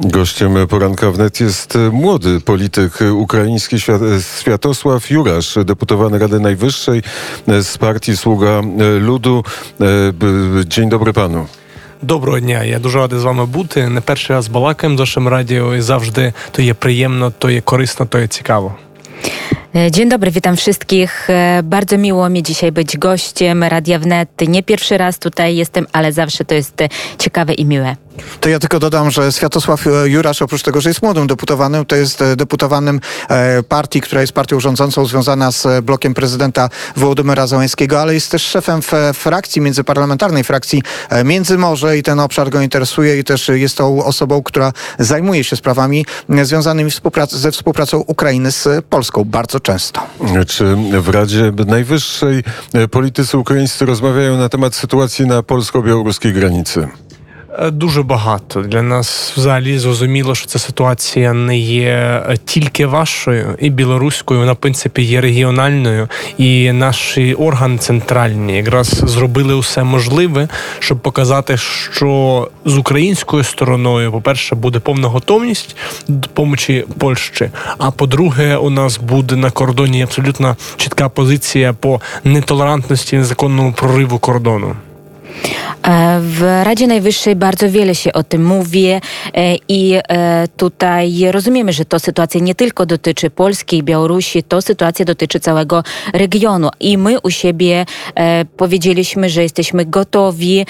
Gościem 0.00 0.54
poranka 0.68 1.10
wnet 1.10 1.40
jest 1.40 1.78
młody 1.92 2.40
polityk 2.40 2.98
ukraiński 3.12 3.76
Światosław 4.40 5.10
Jurasz, 5.10 5.58
deputowany 5.64 6.18
Rady 6.18 6.40
Najwyższej 6.40 7.02
z 7.46 7.78
partii 7.78 8.16
Sługa 8.16 8.62
Ludu. 9.00 9.44
Dzień 10.66 10.88
dobry 10.88 11.12
panu. 11.12 11.46
Доброго 12.02 12.40
дня, 12.40 12.64
я 12.64 12.78
дуже 12.78 12.98
радий 12.98 13.18
з 13.18 13.24
вами 13.24 13.46
бути. 13.46 13.88
Не 13.88 14.00
перший 14.00 14.36
раз 14.36 14.48
балакаємо 14.48 14.96
з 14.96 15.00
вашим 15.00 15.28
радіо 15.28 15.74
і 15.74 15.80
завжди 15.80 16.32
то 16.52 16.62
є 16.62 16.74
приємно, 16.74 17.32
то 17.38 17.50
є 17.50 17.60
корисно, 17.60 18.06
то 18.06 18.18
є 18.18 18.26
цікаво. 18.26 18.74
Dzień 19.90 20.08
dobry, 20.08 20.30
witam 20.30 20.56
wszystkich. 20.56 21.28
Bardzo 21.62 21.98
miło 21.98 22.28
mi 22.28 22.42
dzisiaj 22.42 22.72
być 22.72 22.96
gościem 22.96 23.64
Radia 23.64 23.98
Wnet. 23.98 24.28
Nie 24.48 24.62
pierwszy 24.62 24.98
raz 24.98 25.18
tutaj 25.18 25.56
jestem, 25.56 25.86
ale 25.92 26.12
zawsze 26.12 26.44
to 26.44 26.54
jest 26.54 26.82
ciekawe 27.18 27.54
i 27.54 27.64
miłe. 27.64 27.96
To 28.39 28.49
ja 28.49 28.59
tylko 28.59 28.79
dodam, 28.79 29.11
że 29.11 29.31
Światosław 29.31 29.85
Jurasz, 30.05 30.41
oprócz 30.41 30.63
tego, 30.63 30.81
że 30.81 30.89
jest 30.89 31.01
młodym 31.01 31.27
deputowanym, 31.27 31.85
to 31.85 31.95
jest 31.95 32.23
deputowanym 32.35 32.99
partii, 33.69 34.01
która 34.01 34.21
jest 34.21 34.33
partią 34.33 34.59
rządzącą 34.59 35.05
związana 35.05 35.51
z 35.51 35.85
blokiem 35.85 36.13
prezydenta 36.13 36.69
Wołodymyra 36.95 37.47
Załęskiego, 37.47 38.01
ale 38.01 38.13
jest 38.13 38.31
też 38.31 38.43
szefem 38.43 38.81
frakcji, 39.13 39.61
międzyparlamentarnej 39.61 40.43
frakcji 40.43 40.83
Międzymorze 41.25 41.97
i 41.97 42.03
ten 42.03 42.19
obszar 42.19 42.49
go 42.49 42.61
interesuje 42.61 43.19
i 43.19 43.23
też 43.23 43.47
jest 43.47 43.77
tą 43.77 44.03
osobą, 44.03 44.43
która 44.43 44.73
zajmuje 44.99 45.43
się 45.43 45.55
sprawami 45.55 46.05
związanymi 46.43 46.91
współprac 46.91 47.31
ze 47.31 47.51
współpracą 47.51 47.97
Ukrainy 48.07 48.51
z 48.51 48.85
Polską 48.85 49.23
bardzo 49.23 49.59
często. 49.59 50.01
Czy 50.47 50.75
w 51.01 51.09
Radzie 51.09 51.51
Najwyższej 51.67 52.43
politycy 52.91 53.37
ukraińscy 53.37 53.85
rozmawiają 53.85 54.37
na 54.37 54.49
temat 54.49 54.75
sytuacji 54.75 55.27
na 55.27 55.43
polsko-białoruskiej 55.43 56.33
granicy? 56.33 56.87
Дуже 57.71 58.03
багато 58.03 58.61
для 58.61 58.81
нас 58.81 59.33
взагалі 59.37 59.79
зрозуміло, 59.79 60.35
що 60.35 60.47
ця 60.47 60.59
ситуація 60.59 61.33
не 61.33 61.57
є 61.57 62.23
тільки 62.45 62.85
вашою 62.85 63.55
і 63.59 63.69
білоруською, 63.69 64.39
вона 64.39 64.51
в 64.51 64.55
принципі 64.55 65.01
є 65.01 65.21
регіональною, 65.21 66.07
і 66.37 66.71
наші 66.71 67.33
органи 67.33 67.77
центральні 67.77 68.55
якраз 68.55 68.87
зробили 68.87 69.53
усе 69.53 69.83
можливе, 69.83 70.47
щоб 70.79 70.99
показати, 70.99 71.57
що 71.57 72.49
з 72.65 72.77
українською 72.77 73.43
стороною, 73.43 74.11
по-перше, 74.11 74.55
буде 74.55 74.79
повна 74.79 75.07
готовність 75.07 75.75
до 76.07 76.27
допомоги 76.27 76.85
Польщі. 76.97 77.49
А 77.77 77.91
по-друге, 77.91 78.57
у 78.57 78.69
нас 78.69 78.97
буде 78.97 79.35
на 79.35 79.51
кордоні 79.51 80.03
абсолютно 80.03 80.57
чітка 80.77 81.09
позиція 81.09 81.73
по 81.73 82.01
нетолерантності 82.23 83.15
і 83.15 83.19
незаконному 83.19 83.73
прориву 83.73 84.19
кордону. 84.19 84.75
W 86.21 86.61
Radzie 86.63 86.87
Najwyższej 86.87 87.35
bardzo 87.35 87.71
wiele 87.71 87.95
się 87.95 88.13
o 88.13 88.23
tym 88.23 88.45
mówi 88.45 88.87
i 89.67 89.99
tutaj 90.57 91.31
rozumiemy, 91.31 91.73
że 91.73 91.85
to 91.85 91.99
sytuacja 91.99 92.41
nie 92.41 92.55
tylko 92.55 92.85
dotyczy 92.85 93.29
Polski 93.29 93.77
i 93.77 93.83
Białorusi, 93.83 94.43
to 94.43 94.61
sytuacja 94.61 95.05
dotyczy 95.05 95.39
całego 95.39 95.83
regionu. 96.13 96.69
I 96.79 96.97
my 96.97 97.19
u 97.19 97.29
siebie 97.29 97.85
powiedzieliśmy, 98.57 99.29
że 99.29 99.43
jesteśmy 99.43 99.85
gotowi 99.85 100.65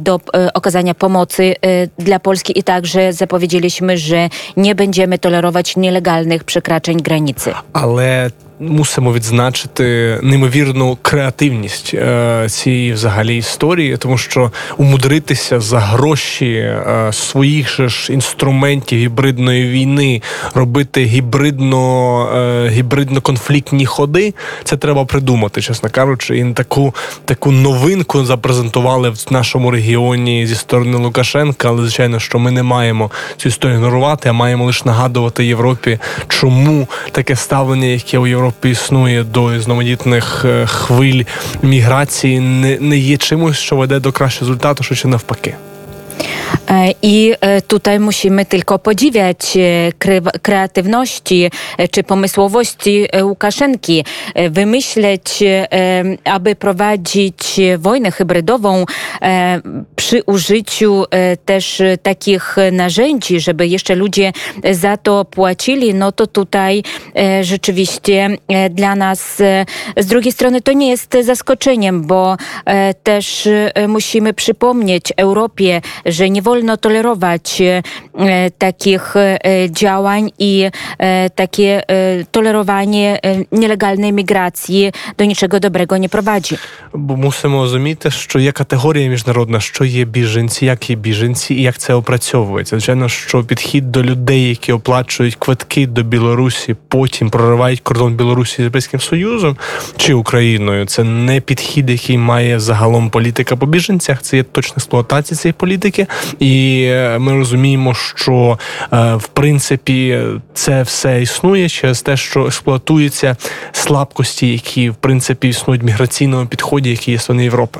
do 0.00 0.20
okazania 0.54 0.94
pomocy 0.94 1.54
dla 1.98 2.18
Polski 2.18 2.58
i 2.58 2.62
także 2.62 3.12
zapowiedzieliśmy, 3.12 3.98
że 3.98 4.28
nie 4.56 4.74
będziemy 4.74 5.18
tolerować 5.18 5.76
nielegalnych 5.76 6.44
przekraczeń 6.44 7.02
granicy. 7.02 7.52
Ale 7.72 8.30
мусимо 8.60 9.12
відзначити 9.12 10.18
неймовірну 10.22 10.98
креативність 11.02 11.94
е, 11.94 12.46
цієї 12.48 12.92
взагалі 12.92 13.36
історії, 13.36 13.96
тому 13.96 14.18
що 14.18 14.50
умудритися 14.76 15.60
за 15.60 15.78
гроші 15.78 16.52
е, 16.54 17.08
своїх 17.12 17.76
же 17.76 17.88
ж 17.88 18.12
інструментів 18.12 18.98
гібридної 18.98 19.68
війни 19.68 20.22
робити 20.54 21.04
гібридно 21.04 22.28
е, 22.36 22.68
гібридно-конфліктні 22.68 23.86
ходи, 23.86 24.34
це 24.64 24.76
треба 24.76 25.04
придумати, 25.04 25.60
чесно 25.60 25.90
кажучи. 25.90 26.38
І 26.38 26.52
таку 26.52 26.94
таку 27.24 27.50
новинку 27.50 28.24
запрезентували 28.24 29.10
в 29.10 29.26
нашому 29.30 29.70
регіоні 29.70 30.46
зі 30.46 30.54
сторони 30.54 30.96
Лукашенка. 30.96 31.68
Але 31.68 31.82
звичайно, 31.82 32.20
що 32.20 32.38
ми 32.38 32.50
не 32.50 32.62
маємо 32.62 33.10
цю 33.36 33.48
історію 33.48 33.76
ігнорувати, 33.76 34.28
а 34.28 34.32
маємо 34.32 34.64
лише 34.64 34.84
нагадувати 34.84 35.44
Європі, 35.44 35.98
чому 36.28 36.88
таке 37.12 37.36
ставлення, 37.36 37.86
яке 37.86 38.18
у 38.18 38.26
Європі 38.26 38.44
існує 38.64 39.24
до 39.24 39.54
різноманітних 39.54 40.44
хвиль 40.66 41.24
міграції, 41.62 42.40
не, 42.40 42.78
не 42.80 42.98
є 42.98 43.16
чимось, 43.16 43.58
що 43.58 43.76
веде 43.76 44.00
до 44.00 44.12
кращого 44.12 44.46
результату, 44.46 44.84
що 44.84 44.94
чи 44.94 45.08
навпаки. 45.08 45.54
I 47.02 47.34
tutaj 47.68 48.00
musimy 48.00 48.46
tylko 48.46 48.78
podziwiać 48.78 49.38
kreatywności 50.42 51.50
czy 51.90 52.02
pomysłowości 52.02 53.06
Łukaszenki, 53.22 54.04
wymyśleć, 54.50 55.38
aby 56.24 56.56
prowadzić 56.56 57.60
wojnę 57.78 58.10
hybrydową 58.10 58.84
przy 59.96 60.22
użyciu 60.22 61.04
też 61.44 61.82
takich 62.02 62.56
narzędzi, 62.72 63.40
żeby 63.40 63.66
jeszcze 63.66 63.94
ludzie 63.94 64.32
za 64.70 64.96
to 64.96 65.24
płacili, 65.24 65.94
no 65.94 66.12
to 66.12 66.26
tutaj 66.26 66.82
rzeczywiście 67.42 68.28
dla 68.70 68.96
nas 68.96 69.36
z 69.96 70.06
drugiej 70.06 70.32
strony 70.32 70.60
to 70.60 70.72
nie 70.72 70.90
jest 70.90 71.16
zaskoczeniem, 71.22 72.02
bo 72.02 72.36
też 73.02 73.48
musimy 73.88 74.34
przypomnieć 74.34 75.12
Europie, 75.16 75.80
że 76.06 76.30
nie 76.30 76.42
wolno 76.42 76.53
tolerować 76.80 77.62
takich 78.58 79.14
działań 79.70 80.30
i 80.38 80.70
takie 81.34 81.82
tolerowanie 82.30 83.20
nielegalnej 83.52 84.12
migracji 84.12 84.92
do 85.18 85.24
niczego 85.24 85.60
dobrego 85.60 85.96
nie 85.96 86.08
prowadzi. 86.08 86.58
Бо 86.94 87.16
мусимо 87.16 87.62
розуміти, 87.62 88.10
що 88.10 88.38
є 88.38 88.52
категорія 88.52 89.08
міжнародна, 89.08 89.60
що 89.60 89.84
є 89.84 90.04
біженці, 90.04 90.66
як 90.66 90.90
є 90.90 90.96
біженці 90.96 91.54
і 91.54 91.62
як 91.62 91.78
це 91.78 91.94
опрацьовується. 91.94 92.76
Звичайно, 92.76 93.08
що 93.08 93.44
підхід 93.44 93.92
до 93.92 94.02
людей, 94.02 94.48
які 94.48 94.72
оплачують 94.72 95.34
квитки 95.34 95.86
до 95.86 96.02
Білорусі, 96.02 96.76
потім 96.88 97.30
проривають 97.30 97.80
кордон 97.80 98.14
Білорусі 98.14 98.56
з 98.56 98.58
Європейським 98.58 99.00
Союзом 99.00 99.56
чи 99.96 100.14
Україною. 100.14 100.86
Це 100.86 101.04
не 101.04 101.40
підхід, 101.40 101.90
який 101.90 102.18
має 102.18 102.60
загалом 102.60 103.10
політика 103.10 103.56
по 103.56 103.66
біженцях. 103.66 104.22
Це 104.22 104.36
є 104.36 104.42
точна 104.42 104.74
експлуатація 104.76 105.38
цієї 105.38 105.52
політики. 105.52 106.06
І 106.43 106.87
ми 107.19 107.33
розуміємо, 107.33 107.93
що 107.93 108.59
в 108.91 109.27
принципі 109.33 110.19
це 110.53 110.83
все 110.83 111.21
існує 111.21 111.69
через 111.69 112.01
те, 112.01 112.17
що 112.17 112.45
експлуатуються 112.45 113.35
слабкості, 113.71 114.51
які 114.51 114.89
в 114.89 114.95
принципі 114.95 115.47
існують 115.47 115.83
в 115.83 115.85
міграційному 115.85 116.47
підході, 116.47 116.89
які 116.89 117.11
є 117.11 117.19
сторони 117.19 117.43
Європи. 117.43 117.79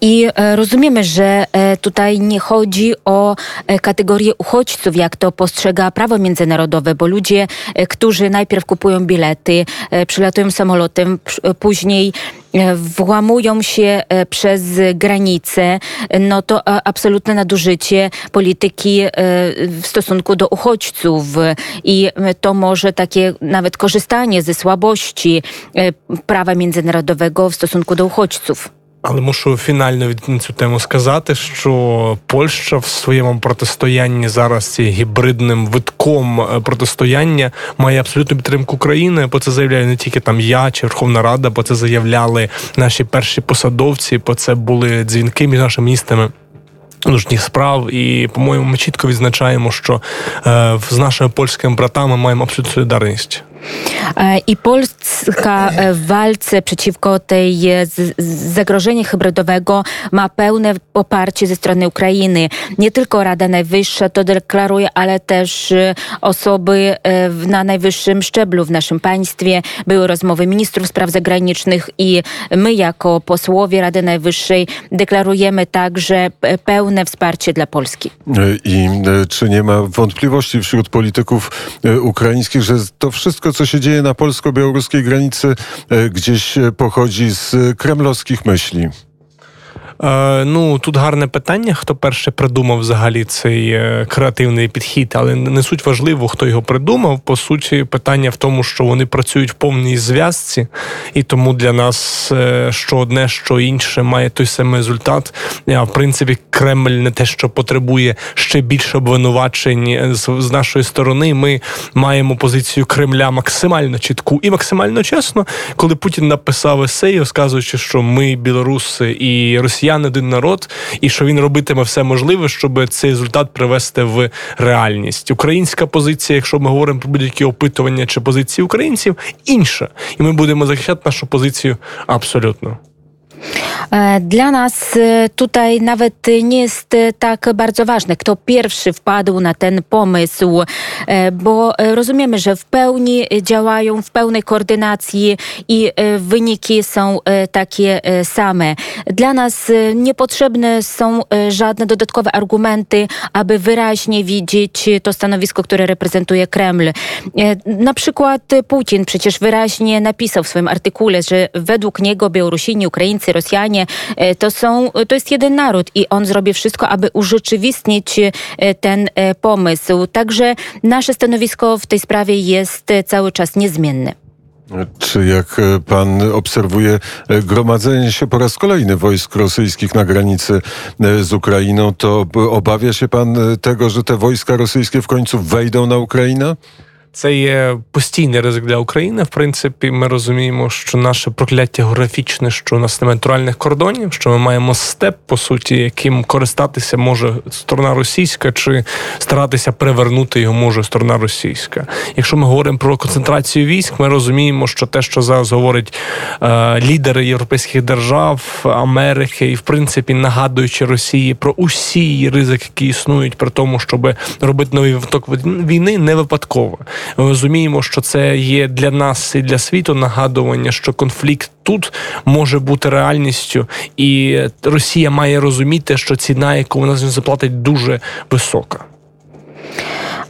I 0.00 0.28
rozumiemy, 0.54 1.04
że 1.04 1.46
tutaj 1.80 2.20
nie 2.20 2.40
chodzi 2.40 2.94
o 3.04 3.36
kategorię 3.82 4.32
uchodźców, 4.38 4.96
jak 4.96 5.16
to 5.16 5.32
postrzega 5.32 5.90
prawo 5.90 6.18
międzynarodowe, 6.18 6.94
bo 6.94 7.06
ludzie, 7.06 7.46
którzy 7.88 8.30
najpierw 8.30 8.64
kupują 8.64 9.00
bilety, 9.00 9.66
przylatują 10.06 10.50
samolotem, 10.50 11.18
później 11.58 12.12
włamują 12.75 13.61
się 13.61 14.03
przez 14.29 14.63
granicę, 14.95 15.79
no 16.19 16.41
to 16.41 16.67
absolutne 16.67 17.33
nadużycie 17.33 18.09
polityki 18.31 19.01
w 19.81 19.87
stosunku 19.87 20.35
do 20.35 20.47
uchodźców 20.47 21.25
i 21.83 22.09
to 22.41 22.53
może 22.53 22.93
takie 22.93 23.33
nawet 23.41 23.77
korzystanie 23.77 24.41
ze 24.41 24.53
słabości 24.53 25.43
prawa 26.25 26.55
międzynarodowego 26.55 27.49
w 27.49 27.55
stosunku 27.55 27.95
do 27.95 28.05
uchodźców. 28.05 28.84
Але 29.07 29.21
мушу 29.21 29.57
фінально 29.57 30.07
від 30.07 30.41
цю 30.41 30.53
тему 30.53 30.79
сказати, 30.79 31.35
що 31.35 32.17
Польща 32.25 32.77
в 32.77 32.85
своєму 32.85 33.39
протистоянні 33.39 34.27
зараз 34.29 34.79
є 34.79 34.89
гібридним 34.89 35.67
витком 35.67 36.47
протистояння 36.63 37.51
має 37.77 37.99
абсолютну 37.99 38.37
підтримку 38.37 38.75
України. 38.75 39.27
Бо 39.27 39.39
це 39.39 39.51
заявляю 39.51 39.85
не 39.85 39.95
тільки 39.95 40.19
там 40.19 40.39
я 40.39 40.71
чи 40.71 40.87
Верховна 40.87 41.21
Рада, 41.21 41.49
бо 41.49 41.63
це 41.63 41.75
заявляли 41.75 42.49
наші 42.77 43.03
перші 43.03 43.41
посадовці, 43.41 44.17
бо 44.17 44.35
це 44.35 44.55
були 44.55 45.03
дзвінки 45.03 45.47
між 45.47 45.59
нашими 45.59 45.85
міністрами. 45.85 46.29
Внутрішніх 47.05 47.41
справ, 47.41 47.93
і 47.93 48.27
по-моєму, 48.27 48.65
ми 48.65 48.77
чітко 48.77 49.07
відзначаємо, 49.07 49.71
що 49.71 50.01
е, 50.47 50.79
з 50.89 50.97
нашими 50.97 51.29
польськими 51.29 51.75
братами 51.75 52.17
маємо 52.17 52.43
абсолютну 52.43 52.73
солідарність. 52.73 53.43
E, 54.17 54.37
I 54.47 54.57
Polska 54.57 55.69
e, 55.69 55.93
w 55.93 56.05
walce 56.05 56.61
przeciwko 56.61 57.19
tej 57.19 57.69
e, 57.69 57.85
zagrożeniu 58.53 59.03
hybrydowego 59.03 59.83
ma 60.11 60.29
pełne 60.29 60.73
poparcie 60.93 61.47
ze 61.47 61.55
strony 61.55 61.87
Ukrainy. 61.87 62.49
Nie 62.77 62.91
tylko 62.91 63.23
Rada 63.23 63.47
Najwyższa 63.47 64.09
to 64.09 64.23
deklaruje, 64.23 64.89
ale 64.93 65.19
też 65.19 65.73
osoby 66.21 66.95
na 67.47 67.63
najwyższym 67.63 68.21
szczeblu 68.21 68.65
w 68.65 68.71
naszym 68.71 68.99
państwie. 68.99 69.61
Były 69.87 70.07
rozmowy 70.07 70.47
ministrów 70.47 70.87
spraw 70.87 71.09
zagranicznych 71.09 71.89
i 71.97 72.23
my 72.51 72.73
jako 72.73 73.21
posłowie 73.21 73.81
Rady 73.81 74.01
Najwyższej 74.01 74.67
deklarujemy 74.91 75.65
także 75.65 76.29
pełne 76.65 77.05
wsparcie 77.05 77.53
dla 77.53 77.67
Polski. 77.67 78.11
I 78.65 78.89
czy 79.29 79.49
nie 79.49 79.63
ma 79.63 79.81
wątpliwości 79.81 80.61
wśród 80.61 80.89
polityków 80.89 81.51
ukraińskich, 82.01 82.61
że 82.61 82.75
to 82.99 83.11
wszystko, 83.11 83.53
co 83.55 83.65
się 83.65 83.79
dzieje 83.79 84.01
na 84.01 84.13
polsko-białoruskiej 84.13 85.03
granicy, 85.03 85.55
e, 85.89 86.09
gdzieś 86.09 86.57
e, 86.57 86.71
pochodzi 86.71 87.29
z 87.29 87.55
kremlowskich 87.77 88.45
myśli? 88.45 88.87
Е, 90.03 90.45
ну 90.45 90.79
тут 90.79 90.97
гарне 90.97 91.27
питання, 91.27 91.73
хто 91.73 91.95
перше 91.95 92.31
придумав 92.31 92.79
взагалі 92.79 93.23
цей 93.23 93.69
е, 93.69 94.05
креативний 94.09 94.67
підхід, 94.67 95.13
але 95.15 95.35
не 95.35 95.63
суть 95.63 95.85
важливо, 95.85 96.27
хто 96.27 96.47
його 96.47 96.61
придумав. 96.61 97.19
По 97.19 97.35
суті, 97.35 97.83
питання 97.83 98.29
в 98.29 98.37
тому, 98.37 98.63
що 98.63 98.83
вони 98.83 99.05
працюють 99.05 99.51
в 99.51 99.53
повній 99.53 99.97
зв'язці, 99.97 100.67
і 101.13 101.23
тому 101.23 101.53
для 101.53 101.73
нас 101.73 102.31
е, 102.31 102.71
що 102.71 102.97
одне, 102.97 103.27
що 103.27 103.59
інше 103.59 104.03
має 104.03 104.29
той 104.29 104.45
самий 104.45 104.79
результат. 104.79 105.33
А 105.67 105.83
в 105.83 105.93
принципі, 105.93 106.37
Кремль 106.49 106.91
не 106.91 107.11
те, 107.11 107.25
що 107.25 107.49
потребує 107.49 108.15
ще 108.33 108.61
більше 108.61 108.97
обвинувачень 108.97 110.15
з, 110.15 110.51
нашої 110.51 110.83
сторони. 110.83 111.33
Ми 111.33 111.61
маємо 111.93 112.37
позицію 112.37 112.85
Кремля 112.85 113.31
максимально 113.31 113.99
чітку 113.99 114.39
і 114.43 114.49
максимально 114.49 115.03
чесно, 115.03 115.45
коли 115.75 115.95
Путін 115.95 116.27
написав 116.27 116.83
есей, 116.83 117.19
розказуючи, 117.19 117.77
що 117.77 118.01
ми, 118.01 118.35
білоруси 118.35 119.11
і 119.19 119.59
росіяни, 119.85 120.07
один 120.07 120.29
народ, 120.29 120.69
і 121.01 121.09
що 121.09 121.25
він 121.25 121.39
робитиме 121.39 121.83
все 121.83 122.03
можливе, 122.03 122.49
щоб 122.49 122.87
цей 122.89 123.09
результат 123.09 123.53
привести 123.53 124.03
в 124.03 124.29
реальність. 124.57 125.31
Українська 125.31 125.87
позиція, 125.87 126.35
якщо 126.35 126.59
ми 126.59 126.69
говоримо 126.69 126.99
про 126.99 127.11
будь-які 127.11 127.45
опитування 127.45 128.05
чи 128.05 128.21
позиції 128.21 128.65
українців, 128.65 129.15
інша, 129.45 129.89
і 130.19 130.23
ми 130.23 130.33
будемо 130.33 130.65
захищати 130.65 131.01
нашу 131.05 131.27
позицію 131.27 131.77
абсолютно. 132.07 132.77
E, 133.91 134.19
Dla 134.19 134.51
nas 134.51 134.97
e, 134.97 135.29
tutaj 135.35 135.81
nawet 135.81 136.13
nie 136.43 136.61
jest 136.61 136.93
e, 136.93 137.13
tak 137.13 137.49
bardzo 137.55 137.85
ważne, 137.85 138.15
kto 138.15 138.35
pierwszy 138.35 138.93
wpadł 138.93 139.39
na 139.39 139.53
ten 139.53 139.83
pomysł, 139.89 140.61
bo 141.33 141.73
rozumiemy, 141.77 142.39
że 142.39 142.55
w 142.55 142.65
pełni 142.65 143.27
działają, 143.41 144.01
w 144.01 144.11
pełnej 144.11 144.43
koordynacji 144.43 145.37
i 145.67 145.91
wyniki 146.19 146.83
są 146.83 147.19
takie 147.51 148.01
same. 148.23 148.75
Dla 149.05 149.33
nas 149.33 149.71
niepotrzebne 149.95 150.83
są 150.83 151.21
żadne 151.49 151.85
dodatkowe 151.85 152.31
argumenty, 152.31 153.07
aby 153.33 153.59
wyraźnie 153.59 154.23
widzieć 154.23 154.89
to 155.03 155.13
stanowisko, 155.13 155.63
które 155.63 155.85
reprezentuje 155.85 156.47
Kreml. 156.47 156.91
Na 157.65 157.93
przykład 157.93 158.41
Putin 158.67 159.05
przecież 159.05 159.39
wyraźnie 159.39 160.01
napisał 160.01 160.43
w 160.43 160.47
swoim 160.47 160.67
artykule, 160.67 161.23
że 161.23 161.49
według 161.53 161.99
niego 161.99 162.29
Białorusini, 162.29 162.87
Ukraińcy, 162.87 163.33
Rosjanie 163.33 163.74
e, 164.17 164.35
to 164.35 164.51
są, 164.51 164.91
to 165.07 165.15
jest 165.15 165.31
jeden 165.31 165.55
naród 165.55 165.91
i 165.95 166.09
on 166.09 166.25
zrobi 166.25 166.53
wszystko, 166.53 166.89
aby 166.89 167.09
urzeczywistnić 167.13 168.19
e, 168.19 168.31
ten 168.75 169.09
e, 169.15 169.35
pomysł. 169.35 170.07
Także 170.07 170.55
nasze 170.83 171.13
stanowisko 171.13 171.77
w 171.77 171.85
tej 171.85 171.99
sprawie 171.99 172.39
jest 172.39 172.87
cały 173.05 173.31
czas 173.31 173.55
niezmienne. 173.55 174.13
Czy 174.99 175.25
jak 175.25 175.61
pan 175.85 176.21
obserwuje 176.31 176.99
gromadzenie 177.43 178.11
się 178.11 178.27
po 178.27 178.37
raz 178.37 178.57
kolejny 178.57 178.97
wojsk 178.97 179.35
rosyjskich 179.35 179.95
na 179.95 180.05
granicy 180.05 180.61
z 181.21 181.33
Ukrainą, 181.33 181.93
to 181.93 182.25
obawia 182.49 182.93
się 182.93 183.07
pan 183.07 183.37
tego, 183.61 183.89
że 183.89 184.03
te 184.03 184.17
wojska 184.17 184.57
rosyjskie 184.57 185.01
w 185.01 185.07
końcu 185.07 185.39
wejdą 185.39 185.87
na 185.87 185.97
Ukrainę? 185.97 186.55
Це 187.15 187.33
є 187.33 187.77
постійний 187.91 188.41
ризик 188.41 188.65
для 188.65 188.77
України. 188.77 189.23
В 189.23 189.27
принципі, 189.27 189.91
ми 189.91 190.07
розуміємо, 190.07 190.69
що 190.69 190.97
наше 190.97 191.31
прокляття 191.31 191.83
географічне, 191.83 192.51
що 192.51 192.75
у 192.75 192.79
нас 192.79 193.01
немає 193.01 193.15
натуральних 193.15 193.57
кордонів, 193.57 194.13
що 194.13 194.29
ми 194.29 194.37
маємо 194.37 194.73
степ, 194.73 195.17
по 195.25 195.37
суті, 195.37 195.75
яким 195.75 196.23
користатися 196.23 196.97
може 196.97 197.33
сторона 197.49 197.93
російська, 197.93 198.51
чи 198.51 198.83
старатися 199.19 199.71
привернути 199.71 200.39
його 200.39 200.53
може 200.53 200.83
сторона 200.83 201.17
російська. 201.17 201.87
Якщо 202.15 202.37
ми 202.37 202.47
говоримо 202.47 202.77
про 202.77 202.97
концентрацію 202.97 203.65
військ, 203.65 203.93
ми 203.99 204.07
розуміємо, 204.07 204.67
що 204.67 204.85
те, 204.85 205.01
що 205.01 205.21
зараз 205.21 205.51
говорять 205.51 205.93
е, 206.41 206.79
лідери 206.81 207.25
європейських 207.25 207.81
держав, 207.81 208.41
Америки, 208.63 209.51
і 209.51 209.55
в 209.55 209.61
принципі 209.61 210.13
нагадуючи 210.13 210.85
Росії 210.85 211.33
про 211.33 211.53
усі 211.57 212.29
ризики, 212.29 212.65
які 212.65 212.87
існують, 212.87 213.35
при 213.35 213.49
тому, 213.49 213.79
щоб 213.79 214.13
робити 214.41 214.75
новий 214.75 214.93
виток 214.93 215.29
війни, 215.45 215.97
не 215.97 216.15
випадково. 216.15 216.77
Розуміємо, 217.17 217.81
що 217.81 218.01
це 218.01 218.37
є 218.37 218.67
для 218.67 218.91
нас 218.91 219.35
і 219.35 219.41
для 219.41 219.57
світу 219.57 219.95
нагадування, 219.95 220.71
що 220.71 220.93
конфлікт 220.93 221.51
тут 221.63 221.93
може 222.25 222.59
бути 222.59 222.89
реальністю, 222.89 223.67
і 223.97 224.39
Росія 224.63 225.09
має 225.09 225.39
розуміти, 225.39 225.97
що 225.97 226.15
ціна, 226.15 226.55
яку 226.55 226.79
вона 226.79 226.95
заплатить, 226.95 227.61
дуже 227.61 227.99
висока. 228.31 228.85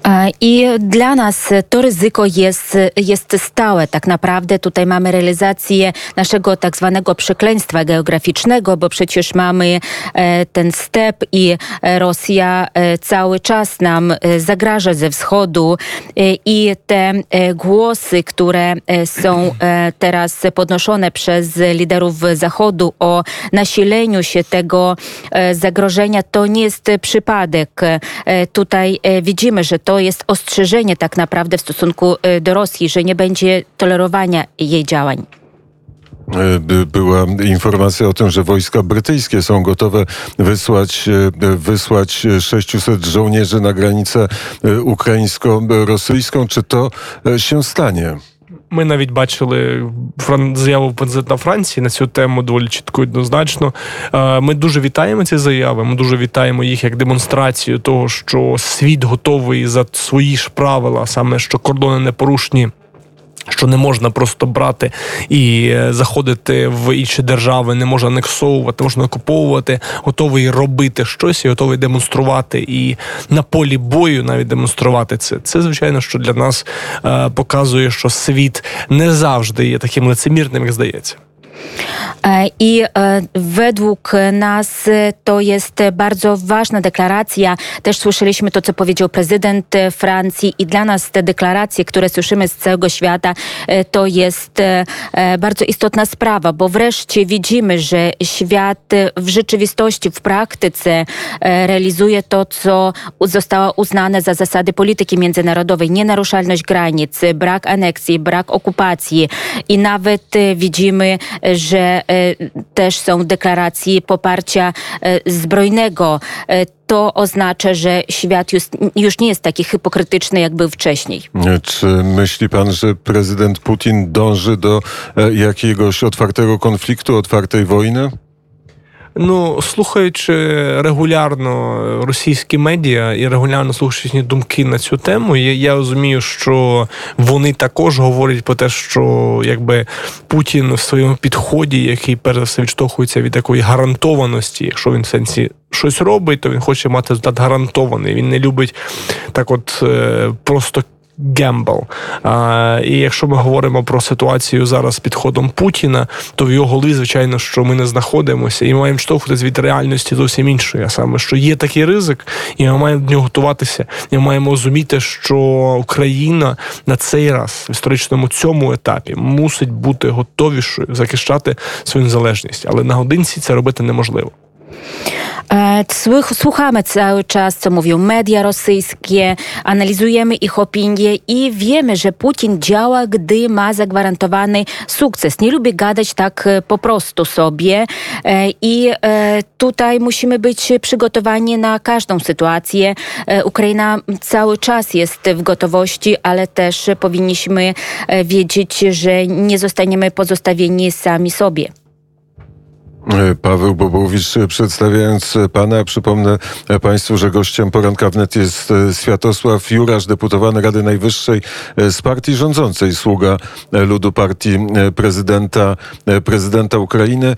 E, 0.06 0.30
I 0.42 0.66
dla 0.80 1.16
nas 1.16 1.50
to 1.70 1.82
ryzyko 1.82 2.24
jest, 2.26 2.78
jest 2.98 3.36
stałe. 3.38 3.88
Tak 3.88 4.08
naprawdę 4.08 4.60
tutaj 4.60 4.86
mamy 4.86 5.12
realizację 5.12 5.94
naszego 6.16 6.58
tak 6.58 6.78
zwanego 6.78 7.16
przekleństwa 7.16 7.86
geograficznego, 7.86 8.78
bo 8.78 8.90
przecież 8.90 9.34
mamy 9.34 9.80
e, 10.14 10.46
ten 10.46 10.72
step 10.72 11.24
i 11.32 11.58
e, 11.82 12.00
Rosja 12.00 12.68
cały 13.02 13.40
czas 13.40 13.82
nam 13.82 14.14
zagraża 14.38 14.94
ze 14.94 15.10
wschodu 15.10 15.78
i 16.46 16.76
te 16.88 17.14
głosy, 17.56 18.24
które 18.24 18.74
są 19.06 19.56
teraz 20.00 20.42
podnoszone 20.56 21.12
przez 21.12 21.56
liderów 21.74 22.16
Zachodu 22.34 22.94
o 23.00 23.24
nasileniu 23.54 24.24
się 24.24 24.44
tego 24.44 24.96
zagrożenia, 25.52 26.24
to 26.24 26.48
nie 26.48 26.62
jest 26.62 26.88
przypadek. 27.02 27.82
Tutaj 28.54 29.00
widzimy, 29.22 29.64
że 29.64 29.80
to 29.80 29.95
jest 30.00 30.24
ostrzeżenie 30.28 30.98
tak 30.98 31.18
naprawdę 31.18 31.58
w 31.58 31.62
stosunku 31.62 32.16
e, 32.22 32.42
do 32.42 32.54
Rosji, 32.54 32.90
że 32.90 33.04
nie 33.04 33.16
będzie 33.16 33.64
tolerowania 33.78 34.44
jej 34.60 34.84
działań. 34.84 35.26
E, 36.34 36.60
by- 36.60 36.86
Była 36.86 37.26
informacja 37.46 38.08
o 38.08 38.14
tym, 38.14 38.30
że 38.30 38.44
wojska 38.44 38.84
brytyjskie 38.84 39.42
są 39.42 39.64
gotowe 39.64 40.06
wysłać, 40.40 41.10
e, 41.42 41.58
wysłać 41.58 42.28
600 42.40 43.06
żołnierzy 43.06 43.62
na 43.62 43.74
granicę 43.74 44.28
e, 44.64 44.82
ukraińsko-rosyjską. 44.82 46.48
Czy 46.48 46.64
to 46.64 46.90
e, 47.26 47.40
się 47.40 47.64
stanie? 47.64 48.18
Ми 48.70 48.86
навіть 48.86 49.12
бачили 49.12 49.92
заяву 50.54 50.94
президента 50.94 51.38
Франції 51.38 51.84
на 51.84 51.90
цю 51.90 52.08
тему 52.08 52.42
доволі 52.42 52.68
чітко 52.68 53.02
однозначно. 53.02 53.74
Е, 54.14 54.40
Ми 54.40 54.54
дуже 54.54 54.82
вітаємо 54.82 55.26
ці 55.26 55.38
заяви. 55.38 55.84
Ми 55.84 55.96
дуже 55.96 56.18
вітаємо 56.18 56.64
їх 56.64 56.84
як 56.84 56.96
демонстрацію 56.96 57.80
того, 57.80 58.10
що 58.10 58.56
світ 58.58 59.04
готовий 59.04 59.68
за 59.68 59.86
свої 59.92 60.38
ж 60.38 60.50
правила, 60.54 61.06
саме 61.06 61.40
що 61.40 61.60
кордони 61.60 62.00
непорушні. 62.00 62.70
Що 63.50 63.68
не 63.68 63.78
можна 63.78 64.10
просто 64.10 64.46
брати 64.46 64.92
і 65.30 65.68
е, 65.68 65.94
заходити 65.94 66.68
в 66.68 66.96
інші 66.96 67.22
держави, 67.22 67.76
не 67.76 67.86
можна 67.86 68.10
анексовувати, 68.10 68.84
можна 68.84 69.04
окуповувати, 69.04 69.80
готовий 70.04 70.52
робити 70.52 71.06
щось 71.06 71.46
і 71.46 71.50
готовий 71.50 71.78
демонструвати 71.78 72.66
і 72.68 72.98
на 73.30 73.44
полі 73.44 73.78
бою 73.78 74.24
навіть 74.24 74.48
демонструвати 74.48 75.18
це. 75.18 75.38
Це 75.44 75.62
звичайно, 75.62 76.02
що 76.02 76.20
для 76.20 76.34
нас 76.34 76.66
е, 77.06 77.30
показує, 77.30 77.92
що 77.92 78.10
світ 78.10 78.64
не 78.90 79.14
завжди 79.14 79.68
є 79.68 79.78
таким 79.78 80.08
лицемірним, 80.08 80.64
як 80.64 80.74
здається. 80.74 81.16
E, 82.26 82.48
I 82.60 82.84
e, 82.84 82.88
według 83.36 84.12
nas 84.32 84.88
e, 84.88 85.14
to 85.24 85.40
jest 85.40 85.74
bardzo 85.94 86.38
ważna 86.38 86.82
deklaracja. 86.82 87.58
Też 87.82 87.98
słyszeliśmy 87.98 88.52
to, 88.52 88.62
co 88.62 88.74
powiedział 88.74 89.10
prezydent 89.10 89.66
Francji, 89.92 90.54
i 90.60 90.66
dla 90.66 90.86
nas 90.86 91.12
te 91.12 91.24
deklaracje, 91.24 91.86
które 91.86 92.10
słyszymy 92.10 92.48
z 92.48 92.56
całego 92.56 92.90
świata, 92.90 93.34
to 93.92 94.06
jest 94.06 94.62
bardzo 95.40 95.66
istotna 95.66 96.06
sprawa, 96.06 96.54
bo 96.54 96.70
wreszcie 96.70 97.26
widzimy, 97.26 97.80
że 97.80 98.12
świat 98.24 98.92
w 99.18 99.30
rzeczywistości, 99.30 100.12
w 100.12 100.22
praktyce 100.22 101.06
realizuje 101.42 102.24
to, 102.24 102.46
co 102.46 102.94
zostało 103.22 103.74
uznane 103.76 104.22
za 104.22 104.34
zasady 104.34 104.74
polityki 104.74 105.18
międzynarodowej. 105.18 105.92
Nienaruszalność 105.92 106.64
granic, 106.64 107.22
brak 107.36 107.68
aneksji, 107.68 108.20
brak 108.20 108.52
okupacji 108.52 109.30
i 109.70 109.78
nawet 109.78 110.32
widzimy 110.56 111.18
że 111.54 111.80
e, 111.80 112.04
też 112.74 112.98
są 112.98 113.24
deklaracje 113.24 114.02
poparcia 114.02 114.74
e, 115.02 115.32
zbrojnego. 115.32 116.20
E, 116.48 116.66
To 116.88 117.14
oznacza, 117.14 117.74
że 117.74 118.04
świat 118.10 118.54
już, 118.96 119.20
nie 119.20 119.28
jest 119.28 119.42
taki 119.42 119.64
hipokrytyczny, 119.64 120.40
jak 120.40 120.56
był 120.56 120.70
wcześniej. 120.70 121.22
Czy 121.64 121.86
myśli 121.88 122.50
pan, 122.50 122.72
że 122.72 122.96
prezydent 122.96 123.60
Putin 123.60 124.12
dąży 124.12 124.58
do 124.58 124.80
jakiegoś 125.34 126.04
otwartego 126.04 126.60
konfliktu, 126.60 127.18
otwartej 127.18 127.66
wojny? 127.66 128.10
Ну, 129.18 129.62
слухаючи 129.62 130.34
регулярно 130.82 131.82
російські 132.06 132.58
медіа 132.58 133.14
і 133.14 133.28
регулярно 133.28 133.74
слухаючи 133.74 134.22
думки 134.22 134.66
на 134.66 134.80
цю 134.80 134.98
тему, 134.98 135.36
я, 135.36 135.54
я 135.54 135.76
розумію, 135.76 136.22
що 136.22 136.88
вони 137.18 137.54
також 137.54 138.00
говорять 138.00 138.44
про 138.44 138.56
те, 138.56 138.70
що 138.70 139.42
якби 139.46 139.86
Путін 140.28 140.74
в 140.74 140.80
своєму 140.80 141.16
підході, 141.16 141.84
який 141.84 142.16
перш 142.16 142.38
за 142.38 142.44
все 142.44 142.62
відштовхується 142.62 143.22
від 143.22 143.32
такої 143.32 143.62
гарантованості, 143.62 144.66
якщо 144.66 144.92
він 144.92 145.02
в 145.02 145.06
сенсі 145.06 145.52
щось 145.72 146.02
робить, 146.02 146.42
то 146.42 146.50
він 146.50 146.60
хоче 146.60 146.90
мати 146.90 147.08
результат 147.10 147.40
гарантований. 147.40 148.14
Він 148.14 148.30
не 148.30 148.40
любить 148.40 148.76
так, 149.32 149.52
от 149.52 149.80
е, 149.84 150.32
просто 150.44 150.84
гембл. 151.38 151.84
І 152.84 152.98
якщо 152.98 153.28
ми 153.28 153.38
говоримо 153.38 153.84
про 153.84 154.02
ситуацію 154.02 154.66
зараз 154.66 154.96
з 154.96 155.00
підходом 155.00 155.50
Путіна, 155.50 156.08
то 156.36 156.46
в 156.46 156.52
його 156.52 156.68
голові, 156.68 156.94
звичайно, 156.94 157.40
що 157.40 157.66
ми 157.66 157.76
не 157.76 157.86
знаходимося, 157.86 158.66
і 158.66 158.74
ми 158.74 158.80
маємо 158.80 159.00
штовхуватись 159.00 159.44
від 159.44 159.60
реальності 159.60 160.16
зовсім 160.16 160.50
іншої, 160.50 160.84
а 160.84 160.90
саме, 160.90 161.20
що 161.20 161.36
є 161.36 161.56
такий 161.56 161.86
ризик, 161.86 162.28
і 162.58 162.66
ми 162.66 162.78
маємо 162.78 163.02
до 163.02 163.12
нього 163.12 163.24
готуватися. 163.24 163.86
І 164.12 164.18
ми 164.18 164.22
маємо 164.22 164.52
розуміти, 164.52 165.00
що 165.00 165.38
Україна 165.80 166.58
на 166.88 166.96
цей 166.96 167.32
раз 167.32 167.66
в 167.70 167.72
історичному 167.72 168.28
цьому 168.28 168.74
етапі 168.74 169.16
мусить 169.16 169.72
бути 169.72 170.10
готовішою 170.10 170.88
захищати 170.92 171.56
свою 171.84 172.04
незалежність, 172.04 172.66
але 172.70 172.84
на 172.84 172.96
годинці 172.96 173.42
це 173.42 173.54
робити 173.54 173.84
неможливо. 173.84 174.32
E, 175.56 175.86
Słuchamy 176.34 176.84
cały 176.84 177.24
czas, 177.24 177.58
co 177.58 177.70
mówią 177.72 177.98
media 177.98 178.44
rosyjskie, 178.44 179.36
analizujemy 179.64 180.36
ich 180.36 180.60
opinie 180.60 181.16
i 181.28 181.52
wiemy, 181.52 181.96
że 181.96 182.12
Putin 182.12 182.62
działa, 182.62 183.08
gdy 183.08 183.50
ma 183.50 183.74
zagwarantowany 183.74 184.66
sukces. 184.88 185.40
Nie 185.40 185.52
lubi 185.52 185.76
gadać 185.76 186.14
tak 186.14 186.48
e, 186.48 186.62
po 186.62 186.78
prostu 186.78 187.26
sobie 187.26 187.86
e, 188.26 188.50
i 188.62 188.92
tutaj 189.58 190.00
musimy 190.00 190.40
być 190.40 190.72
przygotowani 190.82 191.58
na 191.58 191.80
każdą 191.80 192.20
sytuację. 192.20 192.96
Ukraina 193.46 193.98
cały 194.22 194.58
czas 194.58 194.94
jest 194.94 195.30
w 195.36 195.42
gotowości, 195.42 196.16
ale 196.24 196.48
też 196.48 196.90
powinniśmy 197.00 197.74
wiedzieć, 198.26 198.80
że 198.90 199.28
nie 199.28 199.60
zostaniemy 199.60 200.12
pozostawieni 200.12 200.92
sami 200.92 201.32
sobie. 201.32 201.85
E, 203.14 203.36
Paweł 203.36 203.76
Bobołowicz, 203.76 204.38
e, 204.38 204.48
przedstawiając 204.48 205.36
e, 205.36 205.50
pana, 205.50 205.84
przypomnę 205.84 206.38
państwu, 206.82 207.18
że 207.18 207.32
gościem 207.32 207.72
poranka 207.72 208.10
wnet 208.10 208.36
jest 208.36 208.74
Światosław 208.94 209.72
Jurasz, 209.72 210.06
deputowany 210.06 210.62
Rady 210.62 210.84
Najwyższej 210.84 211.42
z 211.78 212.02
partii 212.02 212.36
rządzącej, 212.36 212.96
sługa 212.96 213.38
ludu 213.72 214.12
partii 214.12 214.58
prezydenta, 214.96 215.78
prezydenta 216.24 216.78
Ukrainy. 216.78 217.36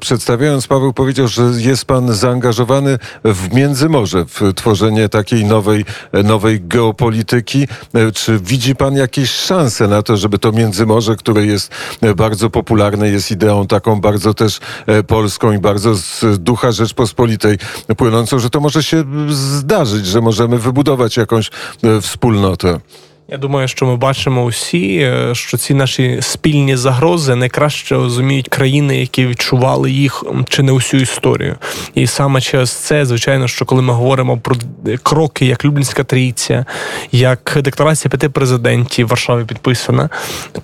Przedstawiając, 0.00 0.66
Paweł 0.66 0.92
powiedział, 0.92 1.28
że 1.28 1.42
jest 1.56 1.84
pan 1.84 2.12
zaangażowany 2.12 2.98
w 3.24 3.54
Międzymorze, 3.54 4.24
w 4.24 4.54
tworzenie 4.54 5.08
takiej 5.08 5.44
nowej, 5.44 5.84
nowej 6.24 6.60
geopolityki. 6.60 7.68
Czy 8.14 8.38
widzi 8.38 8.76
pan 8.76 8.96
jakieś 8.96 9.30
szanse 9.30 9.88
na 9.88 10.02
to, 10.02 10.16
żeby 10.16 10.38
to 10.38 10.52
Międzymorze, 10.52 11.16
które 11.16 11.46
jest 11.46 11.70
bardzo 12.16 12.50
popularne, 12.50 13.08
jest 13.08 13.30
ideą 13.30 13.66
taką 13.66 14.00
bardzo 14.00 14.34
też 14.36 14.60
e, 14.86 15.02
polską 15.02 15.52
i 15.52 15.58
bardzo 15.58 15.94
z 15.94 16.24
ducha 16.38 16.72
Rzeczpospolitej 16.72 17.58
płynącą, 17.96 18.38
że 18.38 18.50
to 18.50 18.60
może 18.60 18.82
się 18.82 19.04
zdarzyć, 19.30 20.06
że 20.06 20.20
możemy 20.20 20.58
wybudować 20.58 21.16
jakąś 21.16 21.50
e, 21.82 22.00
wspólnotę. 22.00 22.80
Я 23.28 23.36
думаю, 23.36 23.68
що 23.68 23.86
ми 23.86 23.96
бачимо 23.96 24.44
усі, 24.44 24.98
е, 24.98 25.34
що 25.34 25.56
ці 25.56 25.74
наші 25.74 26.18
спільні 26.20 26.76
загрози 26.76 27.34
найкраще 27.34 27.94
розуміють 27.94 28.48
країни, 28.48 29.00
які 29.00 29.26
відчували 29.26 29.90
їх 29.90 30.24
чи 30.48 30.62
не 30.62 30.72
усю 30.72 30.96
історію. 30.96 31.56
І 31.94 32.06
саме 32.06 32.40
через 32.40 32.70
це, 32.70 33.06
звичайно, 33.06 33.48
що 33.48 33.64
коли 33.64 33.82
ми 33.82 33.92
говоримо 33.92 34.38
про 34.38 34.56
кроки, 35.02 35.46
як 35.46 35.64
Люблінська 35.64 36.04
трійця, 36.04 36.64
як 37.12 37.58
декларація 37.64 38.10
п'яти 38.10 38.28
президентів 38.28 39.08
Варшаві 39.08 39.44
підписана, 39.44 40.08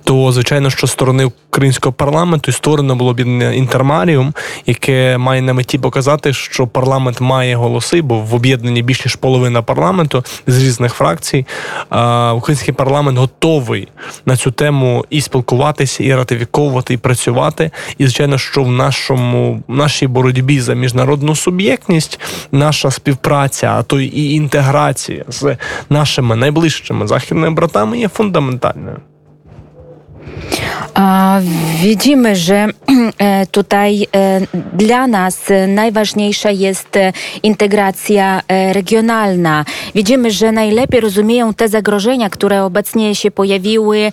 то 0.03 0.31
звичайно, 0.31 0.69
що 0.69 0.87
сторони 0.87 1.31
українського 1.49 1.93
парламенту 1.93 2.51
і 2.51 2.53
створено 2.53 2.95
було 2.95 3.11
об'єднання 3.11 3.51
інтермаріум, 3.51 4.33
яке 4.65 5.17
має 5.17 5.41
на 5.41 5.53
меті 5.53 5.77
показати, 5.77 6.33
що 6.33 6.67
парламент 6.67 7.21
має 7.21 7.55
голоси, 7.55 8.01
бо 8.01 8.19
в 8.19 8.33
об'єднанні 8.33 8.81
більш 8.81 9.05
ніж 9.05 9.15
половина 9.15 9.61
парламенту 9.61 10.23
з 10.47 10.63
різних 10.63 10.93
фракцій. 10.93 11.45
А 12.55 12.71
парламент 12.71 13.17
готовий 13.17 13.87
на 14.25 14.37
цю 14.37 14.51
тему 14.51 15.05
і 15.09 15.21
спілкуватися, 15.21 16.03
і 16.03 16.15
ратифіковувати, 16.15 16.93
і 16.93 16.97
працювати. 16.97 17.71
І 17.97 18.03
звичайно, 18.03 18.37
що 18.37 18.63
в 18.63 18.71
нашому 18.71 19.63
в 19.67 19.75
нашій 19.75 20.07
боротьбі 20.07 20.59
за 20.59 20.73
міжнародну 20.73 21.35
суб'єктність, 21.35 22.19
наша 22.51 22.91
співпраця, 22.91 23.75
а 23.77 23.83
то 23.83 23.99
і 23.99 24.33
інтеграція 24.33 25.25
з 25.27 25.57
нашими 25.89 26.35
найближчими 26.35 27.07
західними 27.07 27.51
братами 27.51 27.99
є 27.99 28.07
фундаментальною. 28.07 28.97
Widzimy, 31.81 32.35
że 32.35 32.55
e, 33.17 33.45
tutaj 33.45 34.07
e, 34.15 34.41
dla 34.73 35.07
nas 35.07 35.41
najważniejsza 35.67 36.51
jest 36.51 36.97
e, 36.97 37.13
integracja 37.43 38.41
regionalna. 38.73 39.65
Widzimy, 39.95 40.31
że 40.31 40.51
najlepiej 40.51 41.01
rozumieją 41.01 41.53
te 41.53 41.69
zagrożenia, 41.69 42.29
które 42.29 42.63
obecnie 42.63 43.15
się 43.15 43.31
pojawiły, 43.31 44.11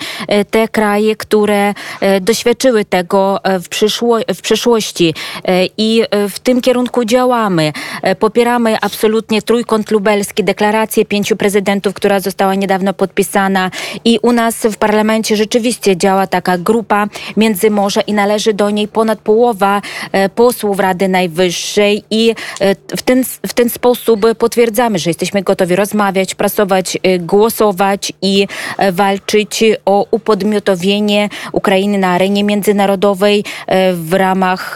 te 0.50 0.68
kraje, 0.68 1.16
które 1.16 1.74
doświadczyły 2.20 2.84
tego 2.84 3.40
w, 3.44 3.68
przyszło- 3.68 4.34
w 4.34 4.40
przeszłości 4.40 5.14
E, 5.44 5.66
i 5.78 6.02
w 6.28 6.38
tym 6.38 6.60
kierunku 6.60 7.04
działamy. 7.04 7.72
Popieramy 8.18 8.76
absolutnie 8.80 9.42
trójkąt 9.42 9.90
lubelski, 9.90 10.44
deklarację 10.44 11.04
pięciu 11.04 11.36
prezydentów, 11.36 11.94
która 11.94 12.20
została 12.20 12.54
niedawno 12.54 12.94
podpisana 12.94 13.70
i 14.04 14.18
u 14.22 14.32
nas 14.32 14.56
w 14.56 14.76
parlamencie 14.76 15.36
rzeczywiście 15.36 15.96
działa 15.96 16.26
taka 16.26 16.58
grupa 16.60 17.06
Międzymorza 17.36 18.00
i 18.00 18.12
należy 18.12 18.54
do 18.54 18.70
niej 18.70 18.88
ponad 18.88 19.18
połowa 19.18 19.82
e, 20.12 20.28
posłów 20.28 20.78
Rady 20.78 21.08
Najwyższej 21.08 22.04
i 22.10 22.34
e, 22.60 22.74
w 22.96 23.02
ten, 23.02 23.24
w 23.46 23.54
ten 23.54 23.70
sposób 23.70 24.26
potwierdzamy, 24.38 24.98
że 24.98 25.10
jesteśmy 25.10 25.42
gotowi 25.42 25.76
rozmawiać, 25.76 26.34
pracować, 26.34 26.98
e, 27.02 27.18
głosować 27.18 28.12
i 28.22 28.46
walczyć 28.92 29.64
o 29.84 30.06
upodmiotowienie 30.10 31.28
Ukrainy 31.52 31.98
na 31.98 32.08
arenie 32.08 32.44
międzynarodowej 32.44 33.44
w 33.94 34.12
ramach 34.12 34.74